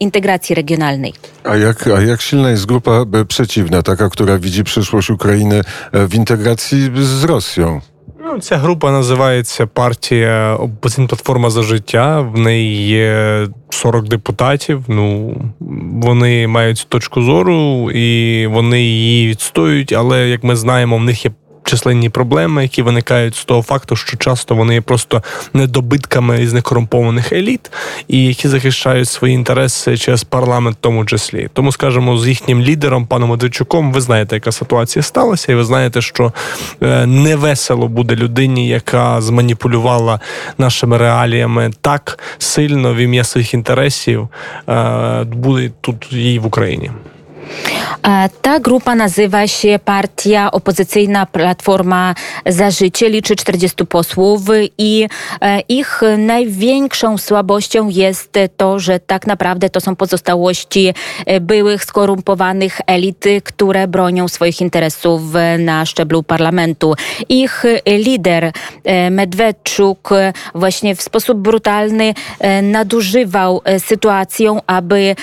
integracji 0.00 0.54
regionalnej. 0.54 1.14
A 1.44 1.56
jak, 1.56 1.86
a 1.86 2.02
jak 2.02 2.20
silna 2.20 2.50
jest 2.50 2.66
grupa 2.66 3.04
przeciwna, 3.28 3.82
taka, 3.82 4.08
która 4.08 4.38
widzi 4.38 4.64
przyszłość 4.64 5.10
Ukrainy 5.10 5.60
w 5.92 6.14
integracji 6.14 6.90
z 6.94 7.24
Rosją? 7.24 7.80
Ну, 8.30 8.40
ця 8.40 8.56
група 8.56 8.90
називається 8.90 9.66
партія 9.66 10.54
Опозиційна 10.54 11.08
платформа 11.08 11.50
за 11.50 11.62
життя. 11.62 12.20
В 12.20 12.38
неї 12.38 12.88
є 12.88 13.46
40 13.70 14.08
депутатів. 14.08 14.84
Ну 14.88 15.36
вони 16.02 16.46
мають 16.46 16.78
цю 16.78 16.84
точку 16.88 17.22
зору 17.22 17.90
і 17.90 18.46
вони 18.46 18.82
її 18.82 19.28
відстоюють. 19.28 19.92
Але 19.92 20.28
як 20.28 20.44
ми 20.44 20.56
знаємо, 20.56 20.96
в 20.96 21.04
них 21.04 21.24
є. 21.24 21.30
Численні 21.68 22.08
проблеми, 22.08 22.62
які 22.62 22.82
виникають 22.82 23.34
з 23.34 23.44
того 23.44 23.62
факту, 23.62 23.96
що 23.96 24.16
часто 24.16 24.54
вони 24.54 24.74
є 24.74 24.80
просто 24.80 25.22
недобитками 25.54 26.36
різних 26.36 26.62
корумпованих 26.62 27.32
еліт, 27.32 27.70
і 28.08 28.24
які 28.24 28.48
захищають 28.48 29.08
свої 29.08 29.34
інтереси 29.34 29.96
через 29.96 30.24
парламент, 30.24 30.76
в 30.76 30.80
тому 30.80 31.04
числі. 31.04 31.48
Тому, 31.52 31.72
скажімо, 31.72 32.18
з 32.18 32.28
їхнім 32.28 32.60
лідером, 32.60 33.06
паном 33.06 33.30
Медведчуком, 33.30 33.92
ви 33.92 34.00
знаєте, 34.00 34.36
яка 34.36 34.52
ситуація 34.52 35.02
сталася, 35.02 35.52
і 35.52 35.54
ви 35.54 35.64
знаєте, 35.64 36.00
що 36.00 36.32
е, 36.82 37.06
невесело 37.06 37.88
буде 37.88 38.16
людині, 38.16 38.68
яка 38.68 39.20
зманіпулювала 39.20 40.20
нашими 40.58 40.96
реаліями 40.96 41.70
так 41.80 42.18
сильно 42.38 42.94
в 42.94 42.96
ім'я 42.96 43.24
своїх 43.24 43.54
інтересів, 43.54 44.28
е, 44.68 45.24
буде 45.24 45.70
тут 45.80 46.12
їй 46.12 46.38
в 46.38 46.46
Україні. 46.46 46.90
E, 48.02 48.28
ta 48.42 48.60
grupa 48.60 48.94
nazywa 48.94 49.46
się 49.46 49.78
Partia 49.84 50.50
Opozycyjna 50.50 51.26
Platforma 51.26 52.14
za 52.46 52.70
Życie, 52.70 53.08
liczy 53.08 53.36
40 53.36 53.86
posłów 53.86 54.40
i 54.78 55.08
e, 55.40 55.60
ich 55.60 56.00
największą 56.18 57.18
słabością 57.18 57.88
jest 57.88 58.32
to, 58.56 58.78
że 58.78 59.00
tak 59.00 59.26
naprawdę 59.26 59.70
to 59.70 59.80
są 59.80 59.96
pozostałości 59.96 60.94
e, 61.26 61.40
byłych 61.40 61.84
skorumpowanych 61.84 62.80
elit, 62.86 63.24
które 63.44 63.88
bronią 63.88 64.28
swoich 64.28 64.60
interesów 64.60 65.22
na 65.58 65.86
szczeblu 65.86 66.22
parlamentu. 66.22 66.94
Ich 67.28 67.64
lider 67.86 68.52
Medwedczuk 69.10 70.10
właśnie 70.54 70.96
w 70.96 71.02
sposób 71.02 71.38
brutalny 71.38 72.14
nadużywał 72.62 73.62
sytuacją, 73.78 74.60
aby 74.66 75.16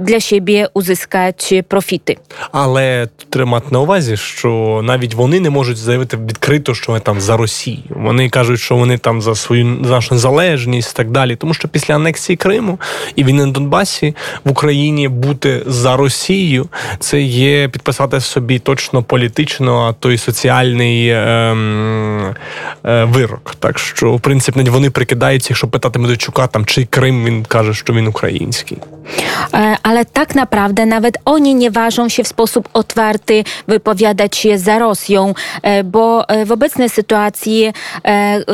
dla 0.00 0.20
siebie 0.20 0.66
uzyskać 0.74 1.54
profity. 1.68 2.09
Але 2.52 3.08
тримати 3.30 3.66
на 3.70 3.80
увазі, 3.80 4.16
що 4.16 4.80
навіть 4.84 5.14
вони 5.14 5.40
не 5.40 5.50
можуть 5.50 5.76
заявити 5.76 6.16
відкрито, 6.16 6.74
що 6.74 6.92
вони 6.92 7.00
там 7.00 7.20
за 7.20 7.36
Росію. 7.36 7.78
Вони 7.90 8.28
кажуть, 8.28 8.60
що 8.60 8.76
вони 8.76 8.98
там 8.98 9.22
за 9.22 9.34
свою 9.34 9.78
за 9.84 9.90
нашу 9.90 10.14
незалежність 10.14 10.90
і 10.90 10.96
так 10.96 11.10
далі. 11.10 11.36
Тому 11.36 11.54
що 11.54 11.68
після 11.68 11.94
анексії 11.94 12.36
Криму 12.36 12.80
і 13.16 13.24
війни 13.24 13.46
на 13.46 13.52
Донбасі 13.52 14.14
в 14.44 14.50
Україні 14.50 15.08
бути 15.08 15.62
за 15.66 15.96
Росію 15.96 16.68
це 16.98 17.20
є 17.20 17.68
підписати 17.68 18.20
собі 18.20 18.58
точно 18.58 19.02
політично, 19.02 19.80
а 19.80 19.92
то 19.92 20.10
й 20.10 20.18
соціальний 20.18 21.10
ем, 21.10 22.34
е, 22.84 23.04
вирок. 23.04 23.56
Так 23.58 23.78
що, 23.78 24.12
в 24.12 24.20
принципі, 24.20 24.58
навіть 24.58 24.72
вони 24.72 24.90
прикидаються, 24.90 25.48
якщо 25.50 25.68
питати 25.68 25.98
Медведчука, 25.98 26.46
там 26.46 26.66
чи 26.66 26.84
Крим, 26.84 27.24
він 27.24 27.44
каже, 27.44 27.74
що 27.74 27.92
він 27.92 28.06
український. 28.06 28.78
E, 29.54 29.76
Ale 29.82 30.04
tak 30.04 30.34
naprawdę 30.34 30.86
nawet 30.86 31.18
oni 31.24 31.54
nie 31.54 31.70
ważą 31.70 32.08
się 32.08 32.24
w 32.24 32.28
sposób 32.28 32.68
otwarty 32.72 33.44
wypowiadać 33.68 34.36
się 34.36 34.58
za 34.58 34.78
Rosją, 34.78 35.34
e, 35.62 35.84
bo 35.84 36.28
e, 36.28 36.44
w 36.44 36.52
obecnej 36.52 36.90
sytuacji 36.90 37.72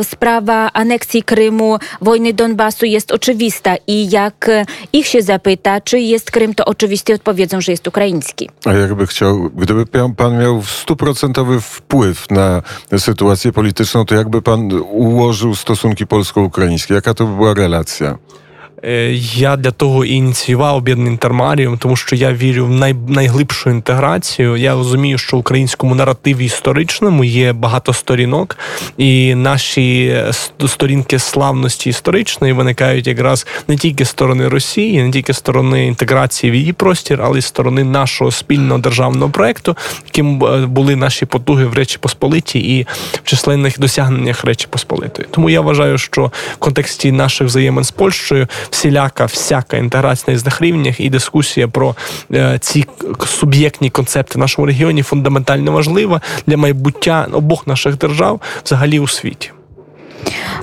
sprawa 0.03 0.69
aneksji 0.73 1.23
Krymu, 1.23 1.77
wojny 2.01 2.33
Donbasu 2.33 2.85
jest 2.85 3.11
oczywista 3.11 3.75
i 3.87 4.09
jak 4.09 4.49
ich 4.93 5.07
się 5.07 5.21
zapyta, 5.21 5.81
czy 5.81 5.99
jest 5.99 6.31
Krym, 6.31 6.55
to 6.55 6.65
oczywiście 6.65 7.13
odpowiedzą, 7.13 7.61
że 7.61 7.71
jest 7.71 7.87
ukraiński. 7.87 8.49
A 8.65 8.73
jakby 8.73 9.07
chciał, 9.07 9.49
gdyby 9.55 9.85
pan 10.17 10.39
miał 10.39 10.63
stuprocentowy 10.63 11.61
wpływ 11.61 12.31
na 12.31 12.61
sytuację 12.97 13.51
polityczną, 13.51 14.05
to 14.05 14.15
jakby 14.15 14.41
pan 14.41 14.71
ułożył 14.91 15.55
stosunki 15.55 16.07
polsko-ukraińskie? 16.07 16.93
Jaka 16.93 17.13
to 17.13 17.25
by 17.25 17.35
była 17.35 17.53
relacja? 17.53 18.17
Е, 18.83 19.13
Я 19.35 19.55
для 19.55 19.71
того 19.71 20.05
і 20.05 20.11
ініціював 20.11 20.75
об'єднаний 20.75 21.11
інтермаріум, 21.11 21.77
тому 21.77 21.95
що 21.95 22.15
я 22.15 22.33
вірю 22.33 22.65
в 22.65 22.71
най, 22.71 22.95
найглибшу 23.07 23.69
інтеграцію. 23.69 24.57
Я 24.57 24.73
розумію, 24.73 25.17
що 25.17 25.37
в 25.37 25.39
українському 25.39 25.95
наративі 25.95 26.45
історичному 26.45 27.23
є 27.23 27.53
багато 27.53 27.93
сторінок, 27.93 28.57
і 28.97 29.35
наші 29.35 30.17
сторінки 30.67 31.19
славності 31.19 31.89
історичної 31.89 32.53
виникають 32.53 33.07
якраз 33.07 33.47
не 33.67 33.77
тільки 33.77 34.05
сторони 34.05 34.47
Росії, 34.47 35.03
не 35.03 35.11
тільки 35.11 35.33
сторони 35.33 35.87
інтеграції 35.87 36.51
в 36.51 36.55
її 36.55 36.73
простір, 36.73 37.21
але 37.23 37.39
й 37.39 37.41
сторони 37.41 37.83
нашого 37.83 38.31
спільного 38.31 38.79
державного 38.79 39.31
проекту, 39.31 39.77
яким 40.05 40.43
е, 40.43 40.65
були 40.65 40.95
наші 40.95 41.25
потуги 41.25 41.65
в 41.65 41.73
Речі 41.73 41.97
Посполиті 42.01 42.59
і 42.59 42.87
в 43.13 43.23
численних 43.23 43.79
досягненнях 43.79 44.43
Речі 44.43 44.67
Посполитої. 44.69 45.27
Тому 45.31 45.49
я 45.49 45.61
вважаю, 45.61 45.97
що 45.97 46.31
в 46.53 46.57
контексті 46.57 47.11
наших 47.11 47.47
взаємин 47.47 47.83
з 47.83 47.91
Польщею 47.91 48.47
всіляка, 48.69 49.25
всяка 49.25 49.77
інтеграція 49.77 50.25
на 50.27 50.33
різних 50.33 50.61
рівнях 50.61 50.99
і 50.99 51.09
дискусія 51.09 51.67
про 51.67 51.95
е, 52.33 52.59
ці 52.61 52.85
суб'єктні 53.25 53.89
концепти 53.89 54.35
в 54.35 54.37
нашому 54.37 54.67
регіоні 54.67 55.03
фундаментально 55.03 55.71
важлива 55.71 56.21
для 56.47 56.57
майбуття 56.57 57.27
обох 57.31 57.67
наших 57.67 57.97
держав 57.97 58.41
взагалі 58.63 58.99
у 58.99 59.07
світі. 59.07 59.51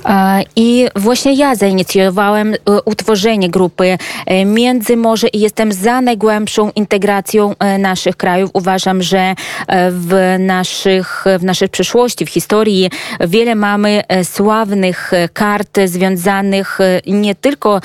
E, 0.06 0.42
I 0.56 0.86
właśnie 0.96 1.34
ja 1.34 1.54
zainicjowałem 1.54 2.54
e, 2.54 2.56
utworzenie 2.84 3.50
grupy 3.50 3.98
e, 4.26 4.44
Międzymorze 4.44 5.28
i 5.28 5.40
jestem 5.40 5.72
za 5.72 6.00
najgłębszą 6.00 6.70
integracją 6.70 7.54
naszych 7.78 8.16
krajów. 8.16 8.50
Uważam, 8.52 9.02
że 9.02 9.34
w, 9.90 10.36
naszych, 10.38 11.24
w 11.38 11.44
naszej 11.44 11.68
przeszłości, 11.68 12.26
w 12.26 12.30
historii 12.30 12.90
wiele 13.20 13.54
mamy 13.54 14.02
sławnych 14.22 15.10
kart 15.32 15.78
związanych 15.84 16.78
nie 17.06 17.34
tylko 17.34 17.80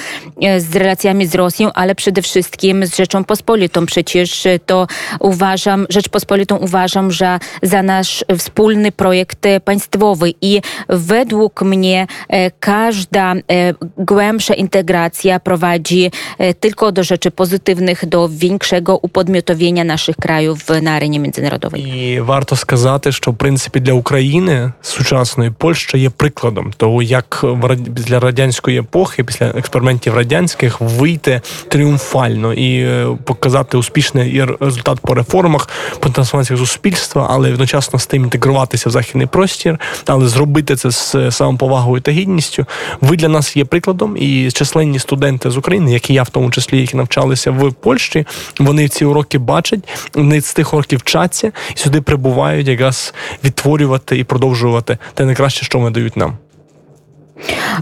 z 0.58 0.76
relacjami 0.76 1.28
z 1.28 1.36
Rosją, 1.36 1.74
ale 1.74 1.96
przede 1.96 2.22
wszystkim 2.22 2.86
z 2.86 2.96
Rzecząpospolitą. 2.96 3.86
Przecież 3.86 4.46
e, 4.46 4.60
to 4.60 4.88
uważam, 5.20 5.86
Rzeczpospolitą 5.90 6.58
uważam, 6.58 7.12
że 7.12 7.40
za 7.64 7.84
nasz 7.84 8.26
wspólny 8.38 8.92
projekt 8.92 9.46
państwowy 9.66 10.34
i 10.42 10.62
według 10.90 11.62
mnie 11.70 12.08
e, 12.30 12.52
każda 12.52 13.34
e, 13.34 13.74
głębsza 13.98 14.54
integracja 14.54 15.40
prowadzi 15.40 16.12
e, 16.38 16.54
tylko 16.54 16.92
do 16.92 17.04
rzeczy 17.04 17.32
pozytywnych, 17.32 18.06
do 18.06 18.30
większego 18.30 18.98
upodmiotowienia 18.98 19.84
naszych 19.84 20.16
krajów 20.16 20.60
na 20.82 20.92
arenie 20.92 21.20
międzynarodowej. 21.20 21.82
І 21.82 22.20
варто 22.20 22.56
сказати, 22.56 23.12
що 23.12 23.32
в 23.32 23.38
принципі 23.38 23.80
для 23.80 23.94
України 23.94 24.72
сучасної 24.82 25.52
Польща 25.52 25.98
є 25.98 26.10
прикладом 26.10 26.74
того, 26.78 27.02
як 27.02 27.46
для 27.78 28.20
радянської 28.20 28.80
епохи, 28.80 29.24
після 29.24 29.46
експериментів 29.46 30.16
радянських, 30.16 30.82
вийти 30.82 31.42
тріумфально 31.68 32.54
і 32.54 32.88
показати 33.24 33.78
успішний 33.78 34.44
результат 34.60 35.00
по 35.00 35.14
реформах, 35.14 35.70
по 36.00 36.10
трансформації 36.10 36.60
суспільства, 36.60 37.28
але 37.30 37.54
одночасно 37.54 38.00
з 38.00 38.08
тим 38.08 38.24
інтегруватися 38.24 38.90
в 38.90 38.92
західний 38.92 39.28
простір, 39.28 39.80
але 40.06 40.28
зробити 40.28 40.76
це 40.76 40.92
з 40.92 41.16
самоповагою 41.50 42.02
та 42.02 42.12
гідністю. 42.12 42.66
Ви 43.02 43.16
для 43.16 43.28
нас 43.28 43.58
є 43.58 43.66
прикладом, 43.66 44.18
і 44.18 44.52
численні 44.52 45.00
студенти 45.00 45.52
з 45.52 45.58
України, 45.58 45.94
як 45.94 46.10
і 46.10 46.14
я 46.14 46.24
в 46.24 46.30
тому 46.30 46.52
числі, 46.52 46.82
які 46.82 46.98
навчалися 46.98 47.52
в 47.52 47.74
Польщі, 47.74 48.26
вони 48.60 48.88
ці 48.88 49.06
уроки 49.06 49.38
бачать, 49.38 49.80
вони 50.14 50.42
з 50.42 50.54
тих 50.54 50.74
уроків 50.74 51.00
вчаться 51.00 51.52
і 51.76 51.78
сюди 51.78 52.02
прибувають 52.02 52.68
якраз 52.68 53.14
відтворювати 53.44 54.18
і 54.18 54.24
продовжувати 54.24 54.98
те 55.14 55.26
найкраще, 55.26 55.66
що 55.66 55.80
вони 55.80 55.92
дають 55.92 56.18
нам. 56.18 56.38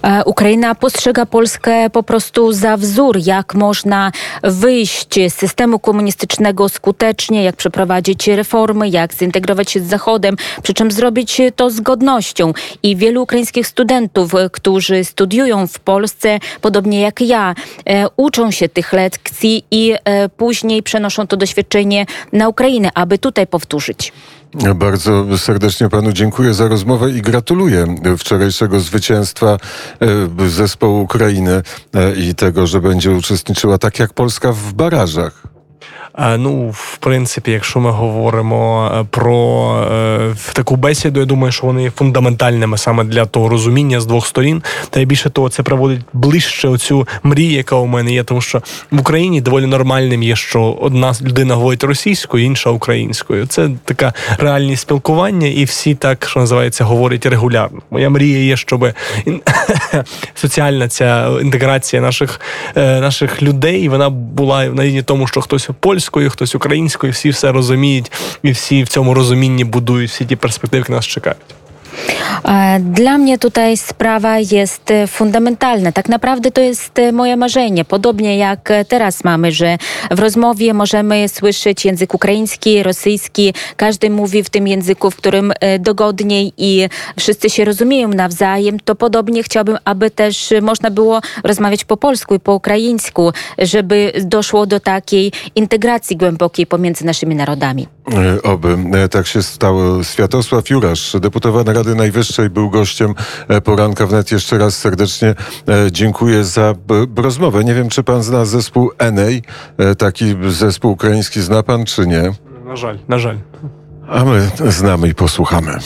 E, 0.04 0.24
Ukraina 0.24 0.76
postrzega 0.76 1.26
Polskę 1.26 1.89
po 1.89 2.04
prostu 2.04 2.54
za 2.54 2.78
wzór, 2.78 3.17
jak 3.26 3.56
można 3.56 4.12
wyjść 4.43 5.15
z 5.30 5.34
systemu 5.34 5.80
komunistycznego 5.80 6.70
skutecznie, 6.70 7.43
jak 7.43 7.56
przeprowadzić 7.56 8.28
reformy, 8.28 8.89
jak 8.89 9.13
zintegrować 9.13 9.72
się 9.72 9.80
z 9.80 9.84
Zachodem, 9.84 10.36
przy 10.63 10.74
czym 10.74 10.91
zrobić 10.91 11.41
to 11.56 11.70
z 11.70 11.80
godnością. 11.80 12.54
I 12.84 12.96
wielu 12.96 13.24
ukraińskich 13.24 13.67
studentów, 13.67 14.36
e, 14.36 14.50
którzy 14.50 15.04
studiują 15.04 15.67
w 15.67 15.80
Polsce, 15.80 16.39
podobnie 16.62 17.02
jak 17.02 17.22
ja, 17.22 17.56
e, 17.86 18.06
uczą 18.17 18.52
się 18.52 18.70
tych 18.70 18.93
lekcji 18.93 19.63
i 19.72 19.93
później 20.38 20.84
przenoszą 20.84 21.28
to 21.28 21.38
doświadczenie 21.38 22.06
na 22.34 22.50
Ukrainę, 22.50 22.89
aby 22.93 23.17
tutaj 23.17 23.48
powtórzyć. 23.48 24.13
Bardzo 24.75 25.38
serdecznie 25.38 25.89
panu 25.89 26.13
dziękuję 26.13 26.53
za 26.53 26.67
rozmowę 26.67 27.12
i 27.12 27.21
gratuluję 27.21 27.95
wczorajszego 28.17 28.79
zwycięstwa 28.79 29.57
e, 30.45 30.49
zespołu 30.49 31.01
Ukrainy 31.01 31.62
e, 31.93 32.15
i 32.15 32.36
tego, 32.36 32.67
że 32.67 32.81
będzie 32.81 33.12
uczestniczyła 33.12 33.77
tak 33.77 33.99
jak 33.99 34.13
Polska 34.13 34.51
w 34.51 34.73
barażach. 34.73 35.57
Ну, 36.17 36.69
в 36.69 36.97
принципі, 36.97 37.51
якщо 37.51 37.80
ми 37.80 37.91
говоримо 37.91 38.91
е, 38.95 39.06
про 39.10 39.75
е, 39.91 40.36
таку 40.53 40.75
бесіду, 40.75 41.19
я 41.19 41.25
думаю, 41.25 41.51
що 41.51 41.67
вони 41.67 41.84
є 41.84 41.91
фундаментальними 41.91 42.77
саме 42.77 43.03
для 43.03 43.25
того 43.25 43.49
розуміння 43.49 43.99
з 43.99 44.06
двох 44.06 44.27
сторін. 44.27 44.63
Та 44.89 44.99
й 44.99 45.06
більше 45.06 45.30
того, 45.30 45.49
це 45.49 45.63
приводить 45.63 46.01
ближче 46.13 46.67
оцю 46.67 47.08
мрію, 47.23 47.51
яка 47.51 47.75
у 47.75 47.86
мене 47.86 48.13
є, 48.13 48.23
тому 48.23 48.41
що 48.41 48.62
в 48.91 48.99
Україні 48.99 49.41
доволі 49.41 49.65
нормальним 49.65 50.23
є, 50.23 50.36
що 50.36 50.77
одна 50.82 51.13
людина 51.21 51.56
говорить 51.56 51.84
російською, 51.84 52.45
інша 52.45 52.69
українською. 52.69 53.45
Це 53.45 53.69
така 53.86 54.13
реальність 54.39 54.82
спілкування, 54.82 55.47
і 55.47 55.63
всі 55.63 55.95
так, 55.95 56.27
що 56.30 56.39
називається, 56.39 56.84
говорять 56.84 57.25
регулярно. 57.25 57.82
Моя 57.91 58.10
мрія 58.10 58.39
є, 58.39 58.58
щоб 58.58 58.88
соціальна 60.36 60.88
ця 60.88 61.30
інтеграція 61.41 62.01
наших, 62.01 62.41
е, 62.75 63.01
наших 63.01 63.41
людей 63.41 63.89
вона 63.89 64.10
була 64.10 64.65
на 64.65 64.84
рівні 64.84 65.01
тому, 65.01 65.27
що 65.27 65.41
хтось 65.41 65.69
польською, 65.80 66.07
хтось 66.30 66.56
українською, 66.56 67.13
всі 67.13 67.30
все 67.30 67.52
розуміють, 67.52 68.12
і 68.43 68.52
всі 68.52 68.84
в 68.84 68.88
цьому 68.88 69.13
розумінні 69.13 69.63
будують 69.63 70.10
всі 70.10 70.26
ті 70.26 70.36
перспективи, 70.36 70.80
які 70.80 70.91
нас 70.91 71.06
чекають. 71.06 71.38
E, 72.45 72.79
Dla 72.79 73.17
mnie 73.17 73.38
tutaj 73.38 73.77
sprawa 73.77 74.39
jest 74.39 74.93
fundamentalna. 75.07 75.91
Tak 75.91 76.10
naprawdę 76.10 76.51
to 76.51 76.62
jest 76.62 76.91
moje 77.13 77.38
marzenie. 77.38 77.86
Podobnie 77.86 78.38
jak 78.38 78.69
teraz 78.88 79.23
mamy, 79.23 79.51
że 79.51 79.77
w 80.12 80.19
rozmowie 80.19 80.73
możemy 80.73 81.29
słyszeć 81.29 81.86
język 81.86 82.13
ukraiński, 82.13 82.83
rosyjski. 82.83 83.53
Każdy 83.77 84.10
mówi 84.10 84.43
w 84.43 84.49
tym 84.49 84.67
języku, 84.67 85.12
w 85.12 85.15
którym 85.15 85.53
e, 85.60 85.79
dogodniej 85.79 86.53
i 86.57 86.89
wszyscy 87.19 87.49
się 87.49 87.65
rozumieją 87.65 88.07
nawzajem. 88.07 88.79
To 88.79 88.95
podobnie 88.95 89.43
chciałbym, 89.43 89.77
aby 89.86 90.12
też 90.12 90.53
można 90.62 90.91
było 90.91 91.21
rozmawiać 91.43 91.86
po 91.86 91.97
polsku 91.97 92.36
i 92.36 92.39
po 92.39 92.53
ukraińsku, 92.55 93.31
żeby 93.60 94.12
doszło 94.25 94.65
do 94.65 94.79
takiej 94.79 95.31
integracji 95.55 96.17
głębokiej 96.17 96.67
pomiędzy 96.67 97.05
naszymi 97.05 97.36
narodami. 97.36 97.88
E, 98.13 98.41
Oby 98.43 98.77
tak 99.12 99.27
się 99.27 99.43
stało. 99.43 100.03
Światosław 100.03 100.69
Jurasz, 100.69 101.15
deputowany 101.19 101.73
Rady 101.73 101.87
Rady 101.88 101.97
Najwyższej, 101.97 102.50
był 102.50 102.69
gościem 102.69 103.15
e, 103.47 103.62
poranka 103.62 104.08
wnet. 104.08 104.32
Jeszcze 104.32 104.58
raz 104.58 104.78
serdecznie 104.78 105.28
e, 105.28 105.36
dziękuję 105.91 106.43
za 106.43 106.76
rozmowę. 107.15 107.63
Nie 107.63 107.73
wiem, 107.73 107.89
czy 107.89 108.04
pan 108.04 108.23
zna 108.23 108.45
zespół 108.45 108.91
Enej, 108.97 109.41
taki 109.97 110.36
zespół 110.50 110.91
ukraiński, 110.91 111.41
zna 111.41 111.63
pan 111.63 111.86
czy 111.86 112.08
nie? 112.08 112.32
Na 112.65 112.76
żal, 112.76 113.00
na 113.08 113.19
żal. 113.19 113.38
A 114.10 114.26
my 114.26 114.50
znamy 114.71 115.08
i 115.08 115.15
posłuchamy. 115.15 115.80